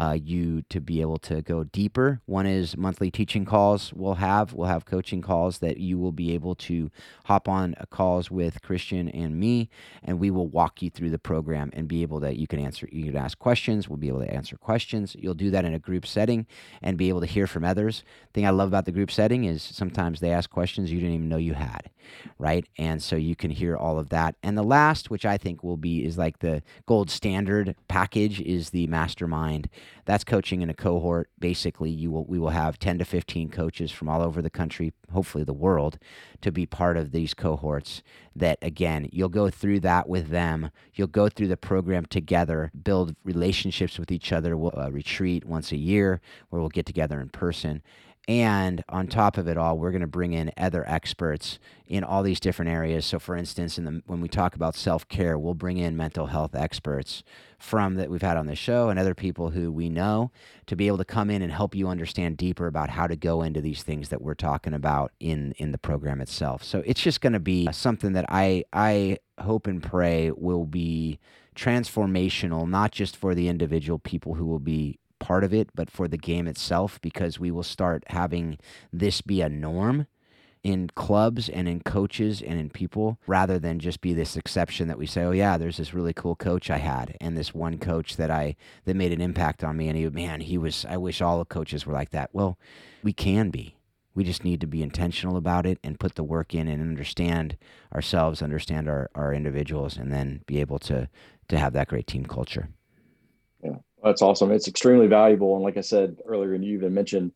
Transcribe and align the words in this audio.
uh, 0.00 0.14
you 0.14 0.62
to 0.70 0.80
be 0.80 1.02
able 1.02 1.18
to 1.18 1.42
go 1.42 1.62
deeper. 1.62 2.22
One 2.24 2.46
is 2.46 2.74
monthly 2.74 3.10
teaching 3.10 3.44
calls 3.44 3.92
we'll 3.92 4.14
have. 4.14 4.54
We'll 4.54 4.66
have 4.66 4.86
coaching 4.86 5.20
calls 5.20 5.58
that 5.58 5.76
you 5.76 5.98
will 5.98 6.10
be 6.10 6.32
able 6.32 6.54
to 6.54 6.90
hop 7.26 7.48
on 7.48 7.74
calls 7.90 8.30
with 8.30 8.62
Christian 8.62 9.10
and 9.10 9.38
me, 9.38 9.68
and 10.02 10.18
we 10.18 10.30
will 10.30 10.48
walk 10.48 10.80
you 10.80 10.88
through 10.88 11.10
the 11.10 11.18
program 11.18 11.68
and 11.74 11.86
be 11.86 12.00
able 12.00 12.18
to, 12.22 12.34
you 12.34 12.46
can 12.46 12.58
answer, 12.58 12.88
you 12.90 13.04
can 13.04 13.16
ask 13.16 13.38
questions. 13.38 13.90
We'll 13.90 13.98
be 13.98 14.08
able 14.08 14.20
to 14.20 14.32
answer 14.32 14.56
questions. 14.56 15.14
You'll 15.18 15.34
do 15.34 15.50
that 15.50 15.66
in 15.66 15.74
a 15.74 15.78
group 15.78 16.06
setting 16.06 16.46
and 16.80 16.96
be 16.96 17.10
able 17.10 17.20
to 17.20 17.26
hear 17.26 17.46
from 17.46 17.62
others. 17.62 18.02
The 18.28 18.40
thing 18.40 18.46
I 18.46 18.50
love 18.50 18.68
about 18.68 18.86
the 18.86 18.92
group 18.92 19.10
setting 19.10 19.44
is 19.44 19.62
sometimes 19.62 20.20
they 20.20 20.30
ask 20.30 20.48
questions 20.48 20.90
you 20.90 21.00
didn't 21.00 21.16
even 21.16 21.28
know 21.28 21.36
you 21.36 21.52
had, 21.52 21.90
right? 22.38 22.66
And 22.78 23.02
so 23.02 23.16
you 23.16 23.36
can 23.36 23.50
hear 23.50 23.76
all 23.76 23.98
of 23.98 24.08
that. 24.10 24.36
And 24.42 24.56
the 24.56 24.62
last, 24.62 25.10
which 25.10 25.24
I 25.26 25.36
think 25.36 25.62
will 25.62 25.76
be, 25.76 26.04
is 26.04 26.18
like 26.18 26.38
the 26.38 26.62
gold 26.86 27.10
standard 27.10 27.74
package, 27.88 28.40
is 28.40 28.70
the 28.70 28.86
mastermind 28.86 29.68
that's 30.10 30.24
coaching 30.24 30.60
in 30.60 30.68
a 30.68 30.74
cohort. 30.74 31.30
Basically, 31.38 31.88
you 31.88 32.10
will 32.10 32.24
we 32.24 32.38
will 32.38 32.50
have 32.50 32.80
10 32.80 32.98
to 32.98 33.04
15 33.04 33.48
coaches 33.50 33.92
from 33.92 34.08
all 34.08 34.22
over 34.22 34.42
the 34.42 34.50
country, 34.50 34.92
hopefully 35.12 35.44
the 35.44 35.52
world, 35.52 35.98
to 36.40 36.50
be 36.50 36.66
part 36.66 36.96
of 36.96 37.12
these 37.12 37.32
cohorts. 37.32 38.02
That 38.34 38.58
again, 38.60 39.08
you'll 39.12 39.28
go 39.28 39.50
through 39.50 39.80
that 39.80 40.08
with 40.08 40.30
them. 40.30 40.70
You'll 40.94 41.06
go 41.06 41.28
through 41.28 41.46
the 41.46 41.56
program 41.56 42.06
together, 42.06 42.72
build 42.82 43.14
relationships 43.22 44.00
with 44.00 44.10
each 44.10 44.32
other. 44.32 44.56
We'll 44.56 44.74
uh, 44.76 44.90
retreat 44.90 45.44
once 45.44 45.70
a 45.70 45.76
year 45.76 46.20
where 46.48 46.60
we'll 46.60 46.70
get 46.70 46.86
together 46.86 47.20
in 47.20 47.28
person. 47.28 47.80
And 48.28 48.84
on 48.88 49.08
top 49.08 49.38
of 49.38 49.48
it 49.48 49.56
all, 49.56 49.78
we're 49.78 49.90
going 49.90 50.02
to 50.02 50.06
bring 50.06 50.32
in 50.32 50.52
other 50.56 50.88
experts 50.88 51.58
in 51.86 52.04
all 52.04 52.22
these 52.22 52.38
different 52.38 52.70
areas. 52.70 53.04
So, 53.04 53.18
for 53.18 53.34
instance, 53.34 53.76
in 53.76 53.84
the, 53.84 54.02
when 54.06 54.20
we 54.20 54.28
talk 54.28 54.54
about 54.54 54.76
self 54.76 55.08
care, 55.08 55.38
we'll 55.38 55.54
bring 55.54 55.78
in 55.78 55.96
mental 55.96 56.26
health 56.26 56.54
experts 56.54 57.24
from 57.58 57.96
that 57.96 58.10
we've 58.10 58.22
had 58.22 58.36
on 58.36 58.46
the 58.46 58.54
show 58.54 58.88
and 58.88 58.98
other 58.98 59.14
people 59.14 59.50
who 59.50 59.72
we 59.72 59.88
know 59.88 60.30
to 60.66 60.76
be 60.76 60.86
able 60.86 60.98
to 60.98 61.04
come 61.04 61.30
in 61.30 61.42
and 61.42 61.50
help 61.50 61.74
you 61.74 61.88
understand 61.88 62.36
deeper 62.36 62.66
about 62.66 62.90
how 62.90 63.06
to 63.06 63.16
go 63.16 63.42
into 63.42 63.60
these 63.60 63.82
things 63.82 64.10
that 64.10 64.22
we're 64.22 64.34
talking 64.34 64.74
about 64.74 65.12
in 65.18 65.52
in 65.58 65.72
the 65.72 65.78
program 65.78 66.20
itself. 66.20 66.62
So, 66.62 66.82
it's 66.86 67.02
just 67.02 67.20
going 67.20 67.32
to 67.32 67.40
be 67.40 67.68
something 67.72 68.12
that 68.12 68.26
I 68.28 68.64
I 68.72 69.18
hope 69.38 69.66
and 69.66 69.82
pray 69.82 70.30
will 70.30 70.66
be 70.66 71.18
transformational, 71.56 72.68
not 72.68 72.92
just 72.92 73.16
for 73.16 73.34
the 73.34 73.48
individual 73.48 73.98
people 73.98 74.34
who 74.34 74.46
will 74.46 74.60
be 74.60 74.98
part 75.20 75.44
of 75.44 75.54
it, 75.54 75.68
but 75.74 75.90
for 75.90 76.08
the 76.08 76.18
game 76.18 76.48
itself, 76.48 77.00
because 77.00 77.38
we 77.38 77.52
will 77.52 77.62
start 77.62 78.02
having 78.08 78.58
this 78.92 79.20
be 79.20 79.40
a 79.40 79.48
norm 79.48 80.06
in 80.62 80.90
clubs 80.94 81.48
and 81.48 81.68
in 81.68 81.80
coaches 81.80 82.42
and 82.42 82.58
in 82.58 82.68
people 82.68 83.18
rather 83.26 83.58
than 83.58 83.78
just 83.78 84.00
be 84.00 84.12
this 84.12 84.36
exception 84.36 84.88
that 84.88 84.98
we 84.98 85.06
say, 85.06 85.22
oh 85.22 85.30
yeah, 85.30 85.56
there's 85.56 85.78
this 85.78 85.94
really 85.94 86.12
cool 86.12 86.36
coach 86.36 86.70
I 86.70 86.78
had 86.78 87.16
and 87.20 87.36
this 87.36 87.54
one 87.54 87.78
coach 87.78 88.16
that 88.16 88.30
I 88.30 88.56
that 88.84 88.96
made 88.96 89.12
an 89.12 89.20
impact 89.20 89.64
on 89.64 89.76
me 89.76 89.88
and 89.88 89.96
he 89.96 90.08
man, 90.08 90.40
he 90.40 90.58
was 90.58 90.84
I 90.84 90.96
wish 90.96 91.22
all 91.22 91.38
the 91.38 91.44
coaches 91.44 91.86
were 91.86 91.94
like 91.94 92.10
that. 92.10 92.30
Well, 92.32 92.58
we 93.02 93.12
can 93.12 93.50
be. 93.50 93.76
We 94.14 94.24
just 94.24 94.44
need 94.44 94.60
to 94.60 94.66
be 94.66 94.82
intentional 94.82 95.36
about 95.36 95.66
it 95.66 95.78
and 95.84 96.00
put 96.00 96.16
the 96.16 96.24
work 96.24 96.54
in 96.54 96.68
and 96.68 96.82
understand 96.82 97.56
ourselves, 97.94 98.42
understand 98.42 98.88
our, 98.88 99.08
our 99.14 99.32
individuals, 99.32 99.96
and 99.96 100.12
then 100.12 100.42
be 100.46 100.60
able 100.60 100.78
to 100.80 101.08
to 101.48 101.58
have 101.58 101.72
that 101.72 101.88
great 101.88 102.06
team 102.06 102.26
culture. 102.26 102.68
That's 104.02 104.22
awesome. 104.22 104.50
It's 104.50 104.68
extremely 104.68 105.06
valuable. 105.06 105.54
And 105.54 105.64
like 105.64 105.76
I 105.76 105.82
said 105.82 106.18
earlier, 106.26 106.54
and 106.54 106.64
you 106.64 106.74
even 106.74 106.94
mentioned, 106.94 107.32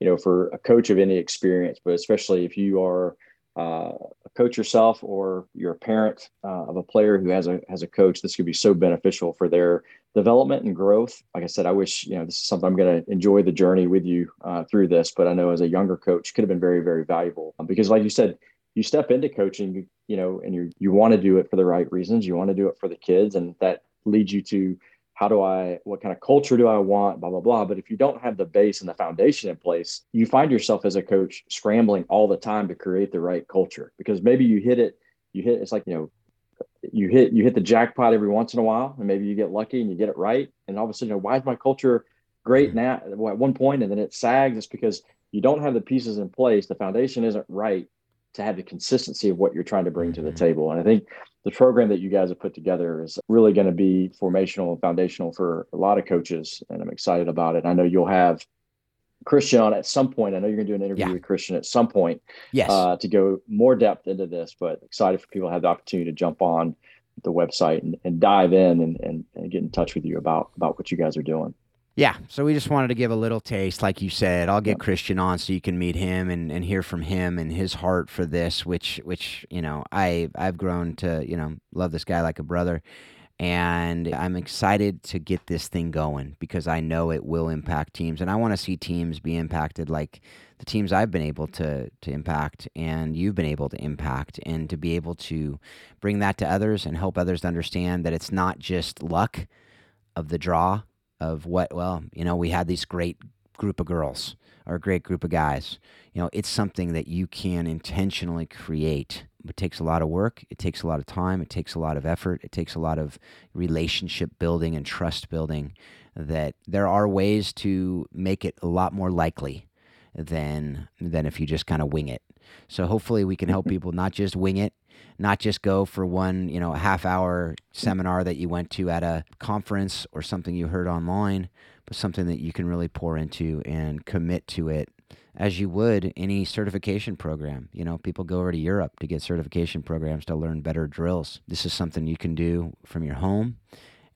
you 0.00 0.06
know, 0.06 0.16
for 0.16 0.48
a 0.48 0.58
coach 0.58 0.90
of 0.90 0.98
any 0.98 1.16
experience, 1.16 1.78
but 1.84 1.94
especially 1.94 2.44
if 2.44 2.56
you 2.56 2.82
are 2.82 3.16
uh, 3.56 3.92
a 4.24 4.28
coach 4.36 4.56
yourself 4.58 5.02
or 5.02 5.46
you're 5.54 5.72
a 5.72 5.78
parent 5.78 6.28
uh, 6.44 6.64
of 6.66 6.76
a 6.76 6.82
player 6.82 7.18
who 7.18 7.30
has 7.30 7.46
a 7.46 7.60
has 7.68 7.82
a 7.82 7.86
coach, 7.86 8.20
this 8.20 8.36
could 8.36 8.44
be 8.44 8.52
so 8.52 8.74
beneficial 8.74 9.32
for 9.32 9.48
their 9.48 9.82
development 10.14 10.64
and 10.64 10.76
growth. 10.76 11.22
Like 11.34 11.44
I 11.44 11.46
said, 11.46 11.64
I 11.64 11.72
wish 11.72 12.06
you 12.06 12.16
know 12.16 12.26
this 12.26 12.34
is 12.38 12.44
something 12.44 12.66
I'm 12.66 12.76
going 12.76 13.02
to 13.02 13.10
enjoy 13.10 13.42
the 13.42 13.52
journey 13.52 13.86
with 13.86 14.04
you 14.04 14.30
uh, 14.44 14.64
through 14.64 14.88
this. 14.88 15.12
But 15.16 15.26
I 15.26 15.32
know 15.32 15.50
as 15.50 15.62
a 15.62 15.68
younger 15.68 15.96
coach, 15.96 16.34
could 16.34 16.42
have 16.42 16.50
been 16.50 16.60
very 16.60 16.80
very 16.80 17.04
valuable 17.04 17.54
because, 17.66 17.88
like 17.88 18.02
you 18.02 18.10
said, 18.10 18.36
you 18.74 18.82
step 18.82 19.10
into 19.10 19.30
coaching, 19.30 19.88
you 20.06 20.16
know, 20.18 20.42
and 20.44 20.54
you 20.54 20.70
you 20.78 20.92
want 20.92 21.12
to 21.12 21.18
do 21.18 21.38
it 21.38 21.48
for 21.48 21.56
the 21.56 21.64
right 21.64 21.90
reasons. 21.90 22.26
You 22.26 22.36
want 22.36 22.48
to 22.48 22.54
do 22.54 22.68
it 22.68 22.76
for 22.78 22.88
the 22.88 22.96
kids, 22.96 23.36
and 23.36 23.54
that 23.60 23.84
leads 24.04 24.32
you 24.32 24.42
to 24.42 24.78
how 25.16 25.28
do 25.28 25.40
I, 25.40 25.78
what 25.84 26.02
kind 26.02 26.12
of 26.12 26.20
culture 26.20 26.58
do 26.58 26.68
I 26.68 26.76
want, 26.76 27.20
blah, 27.20 27.30
blah, 27.30 27.40
blah. 27.40 27.64
But 27.64 27.78
if 27.78 27.90
you 27.90 27.96
don't 27.96 28.20
have 28.20 28.36
the 28.36 28.44
base 28.44 28.80
and 28.80 28.88
the 28.88 28.92
foundation 28.92 29.48
in 29.48 29.56
place, 29.56 30.02
you 30.12 30.26
find 30.26 30.50
yourself 30.50 30.84
as 30.84 30.94
a 30.94 31.02
coach 31.02 31.42
scrambling 31.48 32.04
all 32.10 32.28
the 32.28 32.36
time 32.36 32.68
to 32.68 32.74
create 32.74 33.12
the 33.12 33.20
right 33.20 33.48
culture 33.48 33.92
because 33.96 34.20
maybe 34.20 34.44
you 34.44 34.60
hit 34.60 34.78
it, 34.78 34.98
you 35.32 35.42
hit, 35.42 35.62
it's 35.62 35.72
like, 35.72 35.84
you 35.86 35.94
know, 35.94 36.10
you 36.92 37.08
hit, 37.08 37.32
you 37.32 37.44
hit 37.44 37.54
the 37.54 37.62
jackpot 37.62 38.12
every 38.12 38.28
once 38.28 38.52
in 38.52 38.60
a 38.60 38.62
while 38.62 38.94
and 38.98 39.06
maybe 39.06 39.24
you 39.24 39.34
get 39.34 39.50
lucky 39.50 39.80
and 39.80 39.88
you 39.88 39.96
get 39.96 40.10
it 40.10 40.18
right. 40.18 40.50
And 40.68 40.78
all 40.78 40.84
of 40.84 40.90
a 40.90 40.92
sudden, 40.92 41.08
you 41.08 41.14
know, 41.14 41.20
why 41.20 41.38
is 41.38 41.44
my 41.46 41.56
culture 41.56 42.04
great 42.44 42.72
hmm. 42.72 42.76
now 42.76 42.96
at 42.96 43.16
one 43.16 43.54
point 43.54 43.82
and 43.82 43.90
then 43.90 43.98
it 43.98 44.12
sags? 44.12 44.58
It's 44.58 44.66
because 44.66 45.02
you 45.32 45.40
don't 45.40 45.62
have 45.62 45.72
the 45.72 45.80
pieces 45.80 46.18
in 46.18 46.28
place. 46.28 46.66
The 46.66 46.74
foundation 46.74 47.24
isn't 47.24 47.46
right 47.48 47.88
to 48.36 48.42
have 48.42 48.56
the 48.56 48.62
consistency 48.62 49.28
of 49.28 49.38
what 49.38 49.54
you're 49.54 49.64
trying 49.64 49.84
to 49.84 49.90
bring 49.90 50.12
to 50.12 50.22
the 50.22 50.28
mm-hmm. 50.28 50.36
table. 50.36 50.70
And 50.70 50.80
I 50.80 50.82
think 50.82 51.04
the 51.44 51.50
program 51.50 51.88
that 51.88 52.00
you 52.00 52.10
guys 52.10 52.28
have 52.28 52.40
put 52.40 52.54
together 52.54 53.02
is 53.02 53.18
really 53.28 53.52
going 53.52 53.66
to 53.66 53.72
be 53.72 54.12
formational 54.20 54.72
and 54.72 54.80
foundational 54.80 55.32
for 55.32 55.66
a 55.72 55.76
lot 55.76 55.98
of 55.98 56.06
coaches. 56.06 56.62
And 56.70 56.80
I'm 56.80 56.90
excited 56.90 57.28
about 57.28 57.56
it. 57.56 57.66
I 57.66 57.72
know 57.72 57.84
you'll 57.84 58.06
have 58.06 58.44
Christian 59.24 59.60
on 59.60 59.74
at 59.74 59.86
some 59.86 60.12
point. 60.12 60.34
I 60.34 60.38
know 60.38 60.46
you're 60.46 60.56
going 60.56 60.66
to 60.66 60.72
do 60.72 60.76
an 60.76 60.82
interview 60.82 61.06
yeah. 61.06 61.12
with 61.12 61.22
Christian 61.22 61.56
at 61.56 61.66
some 61.66 61.88
point. 61.88 62.22
Yes. 62.52 62.70
Uh, 62.70 62.96
to 62.96 63.08
go 63.08 63.40
more 63.48 63.74
depth 63.74 64.06
into 64.06 64.26
this, 64.26 64.54
but 64.58 64.80
excited 64.82 65.20
for 65.20 65.26
people 65.28 65.48
to 65.48 65.52
have 65.52 65.62
the 65.62 65.68
opportunity 65.68 66.10
to 66.10 66.14
jump 66.14 66.42
on 66.42 66.76
the 67.22 67.32
website 67.32 67.82
and, 67.82 67.96
and 68.04 68.20
dive 68.20 68.52
in 68.52 68.82
and, 68.82 69.00
and, 69.00 69.24
and 69.34 69.50
get 69.50 69.62
in 69.62 69.70
touch 69.70 69.94
with 69.94 70.04
you 70.04 70.18
about 70.18 70.50
about 70.56 70.78
what 70.78 70.90
you 70.90 70.98
guys 70.98 71.16
are 71.16 71.22
doing. 71.22 71.54
Yeah, 71.96 72.16
so 72.28 72.44
we 72.44 72.52
just 72.52 72.68
wanted 72.68 72.88
to 72.88 72.94
give 72.94 73.10
a 73.10 73.16
little 73.16 73.40
taste, 73.40 73.80
like 73.82 74.02
you 74.02 74.10
said. 74.10 74.50
I'll 74.50 74.60
get 74.60 74.78
Christian 74.78 75.18
on 75.18 75.38
so 75.38 75.54
you 75.54 75.62
can 75.62 75.78
meet 75.78 75.96
him 75.96 76.28
and, 76.28 76.52
and 76.52 76.62
hear 76.62 76.82
from 76.82 77.00
him 77.02 77.38
and 77.38 77.50
his 77.50 77.74
heart 77.74 78.10
for 78.10 78.26
this, 78.26 78.66
which 78.66 79.00
which 79.04 79.46
you 79.50 79.62
know 79.62 79.82
I 79.92 80.28
I've 80.36 80.58
grown 80.58 80.94
to 80.96 81.24
you 81.26 81.36
know 81.38 81.56
love 81.74 81.92
this 81.92 82.04
guy 82.04 82.20
like 82.20 82.38
a 82.38 82.42
brother, 82.42 82.82
And 83.38 84.14
I'm 84.14 84.36
excited 84.36 85.02
to 85.04 85.18
get 85.18 85.46
this 85.46 85.68
thing 85.68 85.90
going 85.90 86.36
because 86.38 86.66
I 86.66 86.80
know 86.80 87.10
it 87.12 87.24
will 87.24 87.50
impact 87.50 87.94
teams. 87.94 88.22
And 88.22 88.30
I 88.30 88.36
want 88.36 88.52
to 88.52 88.56
see 88.56 88.76
teams 88.78 89.20
be 89.20 89.36
impacted 89.36 89.90
like 89.90 90.20
the 90.58 90.64
teams 90.64 90.90
I've 90.92 91.10
been 91.10 91.22
able 91.22 91.46
to, 91.48 91.90
to 92.00 92.10
impact 92.10 92.66
and 92.74 93.14
you've 93.14 93.34
been 93.34 93.44
able 93.46 93.68
to 93.68 93.76
impact, 93.82 94.40
and 94.46 94.70
to 94.70 94.76
be 94.78 94.96
able 94.96 95.14
to 95.16 95.60
bring 96.00 96.20
that 96.20 96.38
to 96.38 96.48
others 96.50 96.86
and 96.86 96.96
help 96.96 97.18
others 97.18 97.42
to 97.42 97.48
understand 97.48 98.06
that 98.06 98.14
it's 98.14 98.32
not 98.32 98.58
just 98.58 99.02
luck 99.02 99.46
of 100.16 100.28
the 100.28 100.38
draw 100.38 100.82
of 101.20 101.46
what, 101.46 101.74
well, 101.74 102.04
you 102.12 102.24
know, 102.24 102.36
we 102.36 102.50
had 102.50 102.66
these 102.66 102.84
great 102.84 103.18
group 103.56 103.80
of 103.80 103.86
girls 103.86 104.36
or 104.66 104.74
a 104.74 104.80
great 104.80 105.02
group 105.02 105.24
of 105.24 105.30
guys. 105.30 105.78
You 106.12 106.22
know, 106.22 106.30
it's 106.32 106.48
something 106.48 106.92
that 106.92 107.08
you 107.08 107.26
can 107.26 107.66
intentionally 107.66 108.46
create 108.46 109.24
it 109.48 109.56
takes 109.56 109.80
a 109.80 109.84
lot 109.84 110.02
of 110.02 110.08
work. 110.08 110.44
It 110.50 110.58
takes 110.58 110.82
a 110.82 110.86
lot 110.86 110.98
of 110.98 111.06
time. 111.06 111.40
It 111.40 111.50
takes 111.50 111.74
a 111.74 111.78
lot 111.78 111.96
of 111.96 112.06
effort. 112.06 112.40
It 112.42 112.52
takes 112.52 112.74
a 112.74 112.80
lot 112.80 112.98
of 112.98 113.18
relationship 113.54 114.38
building 114.38 114.74
and 114.74 114.84
trust 114.84 115.28
building. 115.28 115.74
That 116.14 116.54
there 116.66 116.88
are 116.88 117.06
ways 117.06 117.52
to 117.54 118.06
make 118.12 118.44
it 118.44 118.58
a 118.62 118.66
lot 118.66 118.92
more 118.92 119.10
likely 119.10 119.68
than 120.14 120.88
than 121.00 121.26
if 121.26 121.38
you 121.38 121.46
just 121.46 121.66
kind 121.66 121.82
of 121.82 121.92
wing 121.92 122.08
it. 122.08 122.22
So 122.68 122.86
hopefully 122.86 123.24
we 123.24 123.36
can 123.36 123.48
help 123.48 123.68
people 123.68 123.92
not 123.92 124.12
just 124.12 124.34
wing 124.34 124.56
it, 124.56 124.72
not 125.18 125.38
just 125.38 125.62
go 125.62 125.84
for 125.84 126.04
one, 126.04 126.48
you 126.48 126.60
know, 126.60 126.72
a 126.72 126.78
half 126.78 127.04
hour 127.04 127.54
seminar 127.72 128.24
that 128.24 128.36
you 128.36 128.48
went 128.48 128.70
to 128.72 128.90
at 128.90 129.02
a 129.02 129.24
conference 129.38 130.06
or 130.12 130.22
something 130.22 130.54
you 130.54 130.68
heard 130.68 130.88
online, 130.88 131.48
but 131.86 131.96
something 131.96 132.26
that 132.26 132.40
you 132.40 132.52
can 132.52 132.66
really 132.66 132.88
pour 132.88 133.16
into 133.16 133.62
and 133.64 134.04
commit 134.04 134.46
to 134.48 134.68
it 134.68 134.88
as 135.36 135.60
you 135.60 135.68
would 135.68 136.12
any 136.16 136.44
certification 136.44 137.16
program. 137.16 137.68
You 137.72 137.84
know, 137.84 137.98
people 137.98 138.24
go 138.24 138.40
over 138.40 138.52
to 138.52 138.58
Europe 138.58 138.98
to 139.00 139.06
get 139.06 139.22
certification 139.22 139.82
programs 139.82 140.24
to 140.26 140.34
learn 140.34 140.60
better 140.62 140.86
drills. 140.86 141.40
This 141.46 141.66
is 141.66 141.72
something 141.72 142.06
you 142.06 142.16
can 142.16 142.34
do 142.34 142.72
from 142.84 143.04
your 143.04 143.16
home 143.16 143.58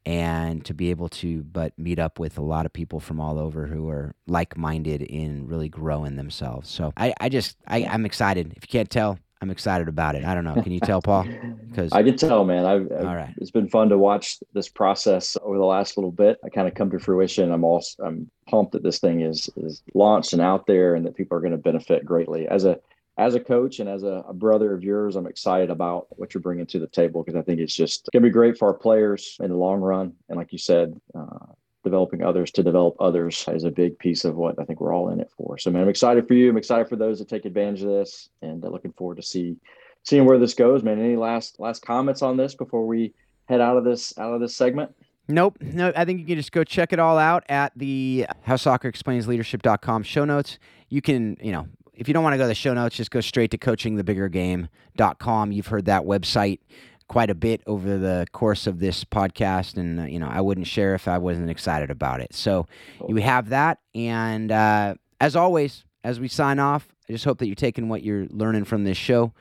and 0.06 0.64
to 0.64 0.72
be 0.72 0.90
able 0.90 1.08
to 1.10 1.42
but 1.42 1.78
meet 1.78 1.98
up 1.98 2.18
with 2.18 2.38
a 2.38 2.42
lot 2.42 2.64
of 2.64 2.72
people 2.72 3.00
from 3.00 3.20
all 3.20 3.38
over 3.38 3.66
who 3.66 3.88
are 3.90 4.14
like-minded 4.26 5.02
in 5.02 5.46
really 5.46 5.68
growing 5.68 6.16
themselves. 6.16 6.70
So 6.70 6.92
I, 6.96 7.12
I 7.20 7.28
just 7.28 7.56
I, 7.66 7.84
I'm 7.84 8.06
excited. 8.06 8.54
If 8.56 8.62
you 8.62 8.68
can't 8.68 8.90
tell, 8.90 9.18
I'm 9.42 9.50
excited 9.50 9.88
about 9.88 10.16
it. 10.16 10.24
I 10.24 10.34
don't 10.34 10.44
know. 10.44 10.60
Can 10.62 10.72
you 10.72 10.80
tell, 10.84 11.00
Paul? 11.00 11.26
Because 11.70 11.92
I 11.92 12.02
can 12.02 12.16
tell, 12.16 12.44
man. 12.44 12.66
I've, 12.66 12.92
I've, 12.92 13.06
all 13.06 13.16
right. 13.16 13.34
It's 13.38 13.50
been 13.50 13.68
fun 13.68 13.88
to 13.88 13.96
watch 13.98 14.38
this 14.52 14.68
process 14.68 15.36
over 15.42 15.56
the 15.56 15.64
last 15.64 15.96
little 15.96 16.12
bit. 16.12 16.38
I 16.44 16.50
kind 16.50 16.68
of 16.68 16.74
come 16.74 16.90
to 16.90 16.98
fruition. 16.98 17.50
I'm 17.50 17.64
also 17.64 18.02
I'm 18.04 18.30
pumped 18.46 18.72
that 18.72 18.82
this 18.82 18.98
thing 18.98 19.22
is 19.22 19.48
is 19.56 19.82
launched 19.94 20.34
and 20.34 20.42
out 20.42 20.66
there, 20.66 20.94
and 20.94 21.06
that 21.06 21.16
people 21.16 21.38
are 21.38 21.40
going 21.40 21.52
to 21.52 21.58
benefit 21.58 22.04
greatly. 22.04 22.48
As 22.48 22.64
a 22.64 22.78
as 23.16 23.34
a 23.34 23.40
coach 23.40 23.80
and 23.80 23.88
as 23.88 24.02
a, 24.02 24.24
a, 24.28 24.32
brother 24.32 24.72
of 24.72 24.82
yours, 24.82 25.14
I'm 25.14 25.26
excited 25.26 25.68
about 25.68 26.06
what 26.10 26.32
you're 26.32 26.40
bringing 26.40 26.64
to 26.66 26.78
the 26.78 26.86
table 26.86 27.22
because 27.22 27.38
I 27.38 27.42
think 27.42 27.60
it's 27.60 27.74
just 27.74 28.08
going 28.12 28.22
to 28.22 28.28
be 28.28 28.32
great 28.32 28.56
for 28.56 28.68
our 28.68 28.74
players 28.74 29.36
in 29.40 29.50
the 29.50 29.56
long 29.56 29.80
run. 29.80 30.14
And 30.30 30.38
like 30.38 30.52
you 30.52 30.58
said, 30.58 30.98
uh, 31.14 31.46
developing 31.82 32.22
others 32.22 32.50
to 32.52 32.62
develop 32.62 32.94
others 33.00 33.44
is 33.48 33.64
a 33.64 33.70
big 33.70 33.98
piece 33.98 34.24
of 34.24 34.36
what 34.36 34.58
I 34.58 34.64
think 34.64 34.80
we're 34.80 34.94
all 34.94 35.10
in 35.10 35.20
it 35.20 35.30
for. 35.36 35.58
So, 35.58 35.70
man, 35.70 35.82
I'm 35.82 35.88
excited 35.88 36.28
for 36.28 36.34
you. 36.34 36.50
I'm 36.50 36.56
excited 36.56 36.88
for 36.88 36.96
those 36.96 37.18
that 37.18 37.28
take 37.28 37.44
advantage 37.44 37.82
of 37.82 37.88
this, 37.88 38.28
and 38.42 38.64
uh, 38.64 38.68
looking 38.68 38.92
forward 38.92 39.16
to 39.16 39.22
see 39.22 39.56
seeing 40.02 40.24
where 40.24 40.38
this 40.38 40.54
goes. 40.54 40.82
Man, 40.82 40.98
any 40.98 41.16
last 41.16 41.58
last 41.58 41.82
comments 41.82 42.22
on 42.22 42.36
this 42.36 42.54
before 42.54 42.86
we 42.86 43.14
head 43.46 43.60
out 43.60 43.76
of 43.76 43.84
this 43.84 44.16
out 44.18 44.34
of 44.34 44.40
this 44.40 44.54
segment? 44.54 44.94
Nope. 45.28 45.58
No, 45.60 45.92
I 45.94 46.04
think 46.04 46.20
you 46.20 46.26
can 46.26 46.36
just 46.36 46.52
go 46.52 46.64
check 46.64 46.92
it 46.92 46.98
all 46.98 47.16
out 47.16 47.44
at 47.48 47.72
the 47.76 48.26
How 48.42 48.56
Soccer 48.56 48.88
Explains 48.88 49.28
Leadership.com 49.28 50.02
show 50.02 50.24
notes. 50.24 50.58
You 50.88 51.00
can, 51.00 51.36
you 51.40 51.52
know, 51.52 51.68
if 51.94 52.08
you 52.08 52.14
don't 52.14 52.24
want 52.24 52.34
to 52.34 52.38
go 52.38 52.44
to 52.44 52.48
the 52.48 52.54
show 52.54 52.74
notes, 52.74 52.96
just 52.96 53.10
go 53.10 53.20
straight 53.20 53.50
to 53.52 53.58
coachingthebiggergame.com. 53.58 55.52
You've 55.52 55.66
heard 55.68 55.84
that 55.84 56.02
website 56.02 56.58
quite 57.10 57.28
a 57.28 57.34
bit 57.34 57.60
over 57.66 57.98
the 57.98 58.24
course 58.30 58.68
of 58.68 58.78
this 58.78 59.02
podcast, 59.02 59.76
and 59.76 59.98
uh, 59.98 60.04
you 60.04 60.20
know 60.20 60.28
I 60.28 60.40
wouldn't 60.40 60.68
share 60.68 60.94
if 60.94 61.08
I 61.08 61.18
wasn't 61.18 61.50
excited 61.50 61.90
about 61.90 62.20
it. 62.20 62.32
So 62.32 62.68
you 63.08 63.16
have 63.16 63.48
that, 63.48 63.80
and 63.96 64.52
uh, 64.52 64.94
as 65.20 65.34
always, 65.34 65.84
as 66.04 66.20
we 66.20 66.28
sign 66.28 66.60
off, 66.60 66.88
I 67.08 67.12
just 67.12 67.24
hope 67.24 67.38
that 67.38 67.46
you're 67.46 67.56
taking 67.56 67.88
what 67.88 68.04
you're 68.04 68.26
learning 68.26 68.64
from 68.64 68.84
this 68.84 68.96
show, 68.96 69.32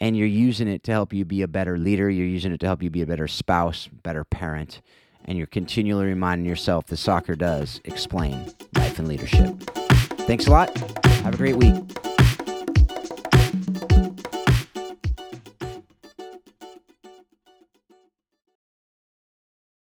and 0.00 0.16
you're 0.16 0.26
using 0.26 0.66
it 0.66 0.82
to 0.84 0.90
help 0.90 1.12
you 1.12 1.24
be 1.24 1.42
a 1.42 1.48
better 1.48 1.78
leader. 1.78 2.10
You're 2.10 2.26
using 2.26 2.50
it 2.50 2.58
to 2.58 2.66
help 2.66 2.82
you 2.82 2.90
be 2.90 3.02
a 3.02 3.06
better 3.06 3.28
spouse, 3.28 3.88
better 4.02 4.24
parent, 4.24 4.82
and 5.24 5.38
you're 5.38 5.46
continually 5.46 6.06
reminding 6.06 6.46
yourself 6.46 6.88
that 6.88 6.96
soccer 6.96 7.36
does 7.36 7.80
explain 7.84 8.52
life 8.74 8.98
and 8.98 9.06
leadership. 9.06 9.56
Thanks 10.26 10.48
a 10.48 10.50
lot. 10.50 10.76
Have 11.06 11.34
a 11.34 11.36
great 11.36 11.56
week. 11.56 12.13